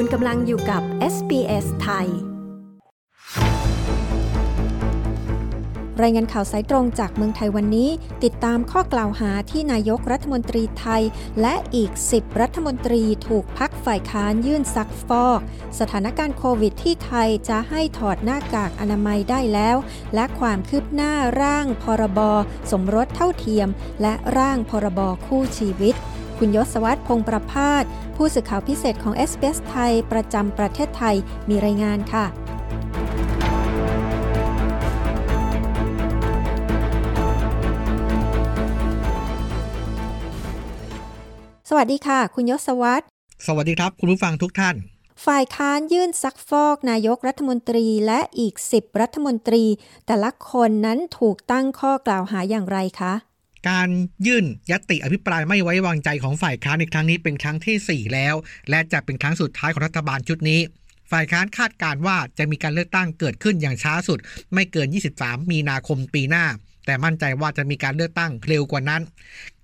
[0.00, 0.82] คุณกำลังอยู่กับ
[1.14, 2.08] SBS ไทย
[6.02, 7.90] รายงานข่าวสายตรงจากเมืองไทยวันนี้
[8.24, 11.02] ติดตามข้อกล่าวหาที่นายกรัฐมนตรีไทย
[11.40, 15.40] และอีก 10 รัฐมนตรีถูกพักฝ่ายค้านยื่นซักฟอก
[15.78, 19.76] สถานการณ์โควิดที่ไทยจะให้ถอดหน้ากากอนามัยได้แล้ว
[20.14, 22.20] และความคืบหน้าร่างพรบ
[22.70, 23.68] สมรสเท่าเทียม
[24.02, 25.94] และร่างพรบคู่ชีวิต
[26.38, 27.84] คุณยศวัตรพงประพาส
[28.16, 31.16] ผู้สื่อข่าวพิเศษของ s อ s ไทย ประจำประเทศไทย
[31.48, 32.26] มีรายงานค่ะ
[41.68, 43.04] สวัสดีค่ะ คุณยศวัตร
[43.46, 44.76] สวัสดีครับ คุณผู้ฟังทุกท่าน
[45.26, 49.64] ฝ่ายค้านยื่นซักฟอกนายกรัฐมนตรีและอีก 10 รัฐมนตรี
[50.06, 53.12] แต่ละคนนั้นถูกตั้งข้อกล่าวหาอย่างไรคะ
[53.68, 53.88] การ
[54.26, 58.34] ยื่นยติอภิปรายไม่ไว้วางใจของฝ่ายค้านในครั้งนี้เป็นครั้งที่ 4 แล้ว
[58.70, 60.60] และจะเป็นครั้งสุดท้ายของรัฐบาลชุดนี้
[61.10, 64.18] ฝ่ายค้านคาดการว่าจะมีการเลือกตั้งเกิดขึ้นอย่างช้าสุด
[64.54, 66.44] ไม่เกิน 23 มีนาคมปีหน้า
[66.86, 69.02] แต่มั่นใจว่าจะมีการเลือกตั้งเร็วกว่านั้น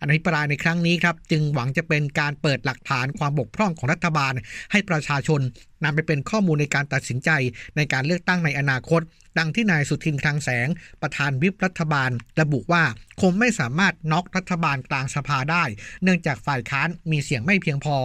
[0.00, 4.32] อภิปรายในครั้งนี้ครับจึงหวังจะเป็นการเปิดหลักฐานความบกพร่องของรัฐบาล
[4.72, 5.40] ให้ประชาชน
[5.84, 7.30] นำไปเป็นข้อมูลในการตัดสินใจ
[7.76, 9.00] ในการเลือกตั้งในอนาคต
[9.38, 10.68] ดังที่นายสุทินคลังแสง
[11.02, 12.84] ประธานวิปรัฐบาล ระบุว่า
[13.20, 15.64] คงไม่สามารถน็อกรัฐบาลกลางสภาได้
[16.02, 17.96] เนื่องจากฝ่ายค้านมีเสียงไม่เพียงพอ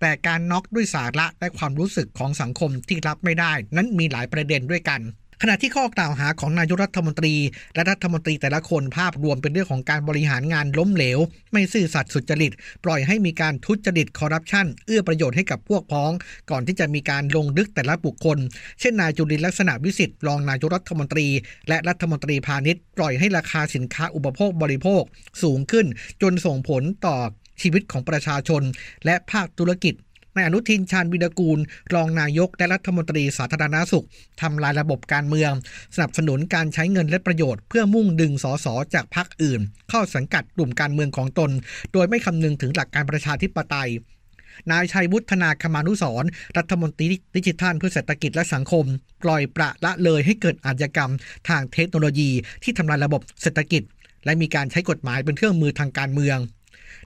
[0.00, 5.00] แต่การน็อกด้วยสาระและความรู้สึกของสังคมที่รับไม่ได้ นั้นมีหลายประเด็นด้วยกัน
[5.42, 7.34] ขณะที่ข้อกล่าวหาของนายกรัฐมนตรี
[7.74, 11.18] และรัฐมนตรีแต่ละคนภาพรวมเป็นเรื่องของการบริหารงานล้มเหลว
[11.52, 12.52] ไม่ซื่อสัตย์สุจริต
[12.84, 16.12] ปล่อยให้มีการทุจริตคอร์รัปชันเอื้อประโยชน์ให้กับพวกพ้อง
[16.50, 18.38] ก่อนที่จะมีการลงลึกแต่ละบุคคล
[18.80, 21.26] เช่นนายจุลินลักษณะวิสิทธิ์รองนายกรัฐมนตรี
[21.68, 25.02] และรัฐมนตรีพาณิชย์ปล่อยให้ราคาสินค้าอุปโภคบริโภค
[25.42, 25.86] สูงขึ้น
[26.22, 27.16] จนส่งผลต่อ
[27.62, 28.62] ชีวิตของประชาชน
[29.04, 29.94] และภาคธุรกิจ
[30.36, 31.58] นายอนุทินชาญวิรกูล
[31.94, 34.06] รองนายกและรัฐมนตรีสาธารณาสุข
[34.40, 35.52] ทำลายระบบการเมือง
[35.94, 39.60] สนับสนุนการใช้เงินและประโยชน์ เพื่อมุ่งดึงสสจากพรรคอื่น
[39.90, 41.50] เข้าสังกัดกลุ่มการเมืองของตน
[41.92, 43.90] โดยไม่คำนึงถึงหลักการประชาธิปไตย
[44.70, 46.24] นายชัยวุฒนาคมานุสร
[46.56, 48.84] รัฐมนตรีดิจิทัลเพื่อเศรษฐกิจและสังคม
[49.22, 51.12] ปล่อยประละเลยให้เกิดอาชญากรรม
[51.48, 52.30] ทางเทคโนโลยี
[52.62, 53.82] ที่ทำลายระบบเศรษฐกิจ
[54.24, 56.38] และมีการใช้กฎหมายเป็นเครื่องมือทางการเมือง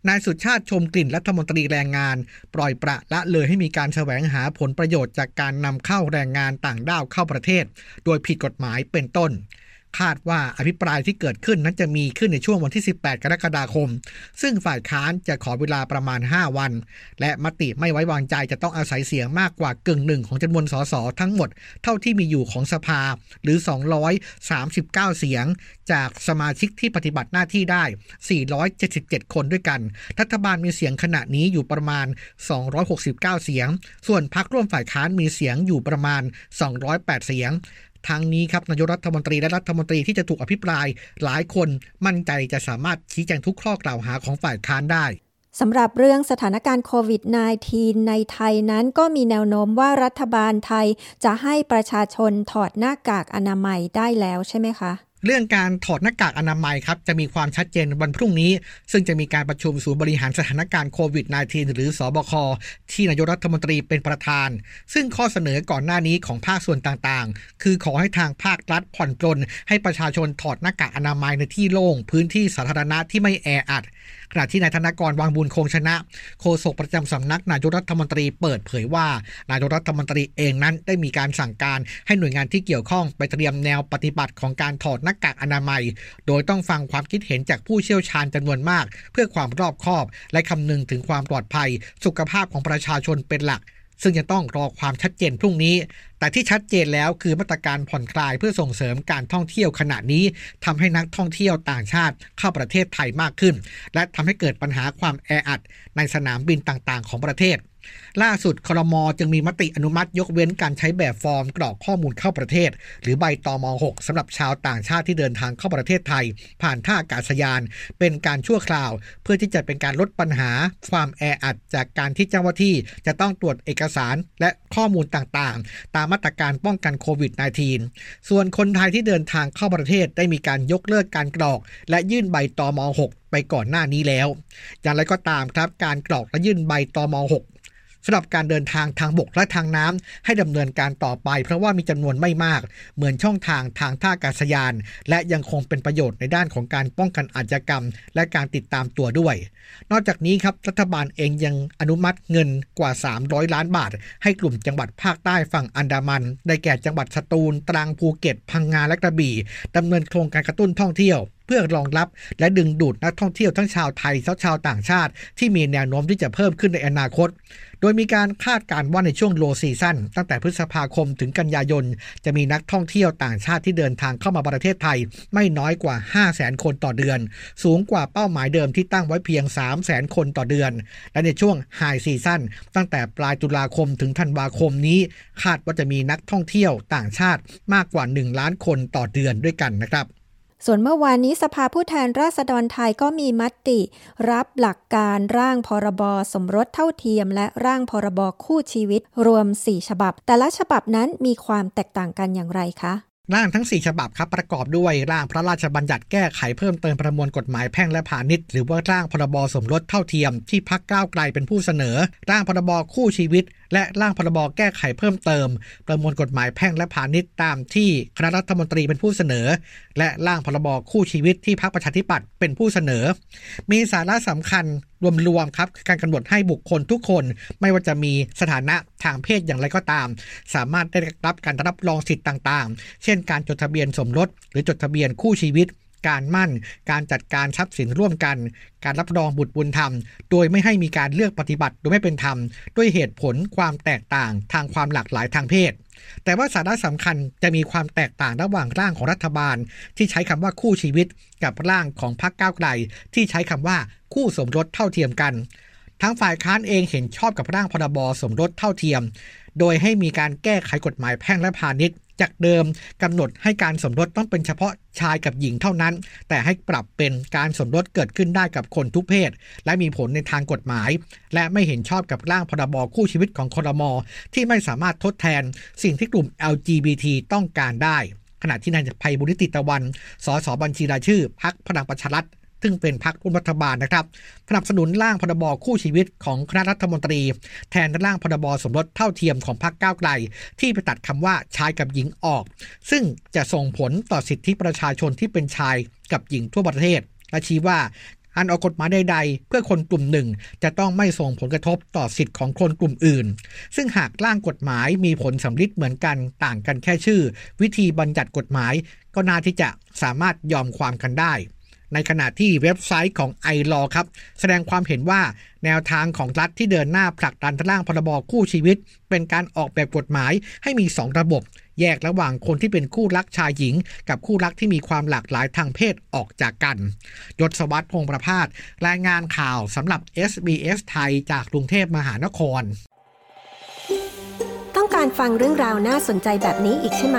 [0.09, 2.17] นายสุชาติชมกลิ่นรัฐมนตรีแรงงาน
[2.55, 7.65] ปล่อยประละเลยให้มีการแสวงหาผลประโยชน์จากการนำเข้าแรงงานต่างด้าวเข้าประเทศ
[8.05, 9.31] โดยผิดกฎหมายเป็นต้น
[9.99, 13.89] คาดว่าอภิปรายที่เกิดขึ้นนั้นจะมีขึ้นในช่วงวันที่ 18 กรกฎาคม
[14.43, 16.73] ซึ่งฝ่ายค้านจะขอเวลาประมาณ 5 วัน
[17.21, 21.49] และมติไม่ไว้วางใจจะต้องอาศัยเสียงมากกว่ากึ่งหนึ่งของจำนวนสสทั้งหมด
[21.83, 23.01] เท่าที่มีอยู่ของสภา
[23.43, 23.59] หรือ
[24.39, 25.45] 239 เสียง
[25.93, 27.85] จากสมาชิกที่ปฏิบัติหน้าที่ได้
[28.59, 29.81] 477 คนด้วยกัน
[30.21, 32.07] รัฐบาลมีเสียงขณะนี้อยู่ประมาณ
[32.71, 33.69] 269 เสียง
[34.07, 36.23] ส่วนพรรคร่วมฝ่ายค้านมีเสียงอยู่ประมาณ
[36.75, 37.53] 208 เสียง
[38.09, 40.87] ทางนี้ครับนายกรัฐมนตรีและรัฐมนตรีที่จะถูกอภิปราย
[41.25, 41.69] หลายคน
[42.07, 45.07] มั่นใจจะสามารถชี้แจงทุกข้อกล่าวหาของฝ่ายค้านได้
[45.61, 47.23] สำหรับเรื่องสถานการณ์โควิด
[47.65, 50.87] -19 ในไทยนั้นก็มีแนวโน้มว่ารัฐบาลไทย
[51.25, 54.93] จะให้ประชาชนถอดหน้ากากอนามัยได้แล้วใช่ไหมคะ
[55.25, 58.53] เรื่องการถอดหน้ากากอนามัยครับจะมีความชัดเจนวันพรุ่งนี้
[58.93, 62.33] ซึ่งจะมีการประชุมศูนย์บริหารสถานการณ์โควิด -19 หรือสอบค
[62.93, 64.49] ที่นายกรัฐมนตรีเป็นประธาน
[64.93, 69.39] ซึ่งข้อเสนอก่อนหน้านี้ของภาคส่วนต่างๆ คือขอให้ทางภาครัฐผ่อนปลน
[69.69, 73.85] ให้ประชาชนถอดหน้ากากอนามัยในที่โล่ง พื้นที่สาธารณะที่ไม่แออัด
[74.33, 75.95] ขณะที่นายธนกรวางบุญคงชนะ
[76.41, 79.07] โฆษกประจำสำนักนายกรัฐมนตรีเปิดเผยว่า
[79.51, 85.83] นายกรัฐมนตรีเองนั้นได้มีการสั่งการให้หน่วยงานที่เกี่ยวข้องไปเตรียมแนวปฏิบัติของการถอดหน้ากากอนามัย
[86.27, 91.69] โดยต้องฟังความคิดเห็นจากผู้เชี่ยวชาญจำนวนมาก เพื่อความรอบคอบ และคำนึงถึงความปลอดภัย
[92.05, 93.63] สุขภาพของประชาชนเป็นหลัก
[94.03, 95.77] ซึ่งจะต้องรอความชัดเจนพรุ่งนี้
[96.19, 100.25] แต่ที่ชัดเจนแล้วคือมาตรการผ่อนคลายเพื่อส่งเสริมการท่องเที่ยวขณะนี้
[100.65, 103.55] ทำให้นักท่องเที่ยวต่างชาติเข้าประเทศไทยมากขึ้น
[103.95, 105.61] และทำให้เกิดปัญหาความแออัด
[105.97, 107.57] ในสนามบินต่างๆ ของประเทศ
[108.23, 112.71] ล่าสุดครมจึงมีมติอนุมัติยกเว้นการใช้แบบฟอร์มกรอกข้อมูลเข้าประเทศ
[113.03, 116.25] หรือใบตอม6สำหรับชาวต่างชาติที่เดินทางเข้าประเทศไทย
[116.63, 117.61] ผ่านท่าอากาศยาน
[117.99, 118.91] เป็นการชั่วคราว
[119.23, 120.51] เพื่อที่จะเป็นการลดปัญหา
[120.91, 122.75] ความแออัดจากการที่เจ้าหน้าที่
[123.07, 127.33] จะต้องตรวจเอกสารและข้อมูลต่างๆ ตามมาตรการป้องกันโควิด
[127.81, 131.61] -19 ส่วนคนไทยที่เดินทางเข้าประเทศได้มีการยกเลิกการกรอก
[131.91, 134.29] และยื่นใบตอม6ไปก่อนหน้านี้แล้ว
[134.83, 137.60] อย่างไรก็ตามครับ การกรอกและยื่นใบตอม6
[138.05, 142.61] สำหรับการเดินทางทางบกและทางน้ำให้ดำเนินการต่อไป เพราะว่ามีจำนวนไม่มาก
[142.97, 144.73] เหมือนช่องทางทางท่าอากาศยาน
[145.09, 149.37] และยังคงเป็นประโยชน์ในด้านของการป้องกันอาชญากรรม และการติดตามตัวด้วย
[149.91, 152.49] นอกจากนี้ครับรัฐบาลเองยังอนุมัติเงิน
[152.79, 152.91] กว่า
[153.23, 153.91] 300 ล้านบาท
[154.23, 159.35] ให้กลุ่มจังหวัดภาคใต้ฝั่งอันดามัน ได้แก่จังหวัดสตูล ตรังภูเก็ต พังงาและกระบี่
[159.77, 161.19] ดำเนินโครงการกระตุ้นท่องเที่ยว
[161.51, 162.09] เพื่อรองรับ
[162.39, 167.29] และดึงดูดนักท่องเที่ยวทั้งชาวไทยและชาวต่างชาติ ที่มีแนวโน้มที่จะเพิ่มขึ้นในอนาคต
[167.81, 171.85] โดยมีการคาดการณ์ว่าในช่วง low season ตั้งแต่พฤษภาคมถึงกันยายน
[172.25, 174.99] จะมีนักท่องเที่ยวต่างชาติที่เดินทางเข้ามาประเทศไทย
[175.35, 177.19] ไม่น้อยกว่า 5 0 0 0 0 0 คนต่อเดือน
[177.63, 180.73] สูงกว่าเป้าหมายเดิมที่ตั้งไว้เพียง 3 0 0 0 0 0 คนต่อเดือน
[181.13, 182.41] และในช่วงไฮซีซั่น
[182.77, 185.01] ตั้งแต่ปลายตุลาคมถึงธันวาคมนี้
[185.43, 187.41] คาดว่าจะมีนักท่องเที่ยวต่างชาติ
[187.75, 190.07] มากกว่า 1 ล้านคนต่อเดือนด้วยกันนะครับ
[190.67, 193.81] ส่วนเมื่อวานนี้สภาผู้แทนราษฎรไทยก็มีมติ
[194.31, 196.03] รับหลักการร่างพรบ
[196.33, 211.97] สมรสเท่าเทียม และร่างพรบคู่ชีวิต รวม 4 ฉบับ แต่ละฉบับนั้นมีความแตกต่างกันอย่างไรคะ ร่างทั้ง 4 ฉบับครับประกอบด้วยร่างพระราชบัญญัติแก้ไขเพิ่มเติมประมวลกฎหมายแพ่งและพาณิชย์หรือว่าร่างพรบสมรสเท่าเทียมที่พักก้าวไกลเป็นผู้เสนอ
[212.31, 215.49] ร่างพรบคู่ชีวิต และร่างพรบแก้ไขเพิ่มเติม
[215.87, 219.47] ประมวลกฎหมายแพ่งและพาณิชย์ตามที่คณะรัฐมนตรีเป็นผู้เสนอ
[219.99, 223.05] และร่างพรบคู่ชีวิตที่พักประชาธิปัตย์เป็นผู้เสนอ
[223.71, 224.65] มีสาระสำคัญ
[225.29, 227.25] รวมๆครับการกำหนดให้บุคคลทุกคน
[227.61, 230.09] ไม่ว่าจะมีสถานะทางเพศอย่างไรก็ตาม
[230.55, 235.67] สามารถได้รับการรับรองสิทธิ์ต่างๆ เช่น การจดทะเบียนสมรส หรือจดทะเบียนคู่ชีวิต
[236.09, 236.51] การมั่น
[236.91, 238.37] การจัดการทรัพย์สินร่วมกัน
[238.85, 239.93] การรับรองบุตรบุญธรรม
[240.31, 242.37] โดยไม่ให้มีการเลือกปฏิบัติโดยไม่เป็นธรรม
[242.77, 245.73] ด้วยเหตุผลความแตกต่างทางความหลากหลายทางเพศ
[246.25, 249.57] แต่ว่าสาระสำคัญจะมีความแตกต่างระหว่างร่างของรัฐบาล
[249.97, 251.07] ที่ใช้คำว่าคู่ชีวิต
[251.45, 252.69] กับร่างของพรรคก้าวไกล
[253.15, 253.79] ที่ใช้คำว่า
[254.15, 255.35] คู่สมรสเท่าเทียมกัน
[256.03, 259.03] ทั้งฝ่ายค้านเองเห็นชอบกับร่างพรบสมรสเท่าเทียม
[259.59, 262.65] โดยให้มีการแก้ไขกฎหมายแพ่งและพาณิชย์ จากเดิม
[263.03, 265.95] กำหนดให้การสมรสต้องเป็นเฉพาะชายกับหญิงเท่านั้น
[266.29, 269.31] แต่ให้ปรับเป็นการสมรสเกิดขึ้นได้กับคนทุกเพศ
[269.65, 270.91] และมีผลในทางกฎหมาย
[271.35, 273.91] และไม่เห็นชอบกับร่างพรบคู่ชีวิตของคอรมอ
[274.35, 275.43] ที่ไม่สามารถทดแทน
[275.83, 277.99] สิ่งที่กลุ่ม LGBT ต้องการได้
[278.43, 279.83] ขณะที่นายภัยบุญนิติตะวัน
[280.25, 282.27] สสบัญชีรายชื่อพักพลังประชารัฐ
[282.63, 284.05] ซึ่งเป็นพรรคร่วมรัฐบาลนะครับ
[284.49, 287.21] สนับสนุนร่างพรบคู่ชีวิตของคณะรัฐมนตรี
[287.71, 290.11] แทนร่างพรบสมรสเท่าเทียมของพรรคก้าวไกล
[290.61, 292.45] ที่ไปตัดคำว่าชายกับหญิงออก
[292.91, 293.03] ซึ่ง
[293.37, 295.77] จะส่งผลต่อสิทธิประชาชนที่เป็นชาย
[296.13, 297.79] กับหญิงทั่วประเทศและชี้ว่า
[298.37, 300.29] การออกกฎหมายใดๆ เพื่อคนกลุ่มหนึ่ง
[300.63, 303.27] จะต้องไม่ส่งผลกระทบต่อสิทธิของคนกลุ่มอื่น
[303.77, 307.21] ซึ่งหากร่างกฎหมายมีผลสำลิดเหมือนกันต่างกันแค่ชื่อ
[307.61, 308.75] วิธีบัญญัติกฎหมาย
[309.15, 309.69] ก็น่าที่จะ
[310.03, 311.35] สามารถยอมความกันได้
[311.95, 314.07] ในขณะที่เว็บไซต์ของไอรอครับ
[314.41, 315.23] แสดงความเห็นว่า
[315.65, 318.77] แนวทางของรัฐที่เดินหน้าผลักดันร่างพรบคู่ชีวิต
[319.11, 320.33] เป็นการออกแบบกฎหมาย
[320.63, 321.43] ให้มี 2 ระบบ
[321.81, 323.75] แยกระหว่างคนที่เป็นคู่รักชายหญิง
[324.09, 326.77] กับคู่รักที่มีความหลากหลายทางเพศออกจากกัน
[327.41, 328.47] ยศวัสดิ์พงประพาส
[328.87, 332.63] รายงานข่าวสำหรับ SBS ไทยจากกรุงเทพมหานคร
[334.77, 337.19] ต้องการฟังเรื่องราวน่าสนใจแบบนี้อีกใช่ไหม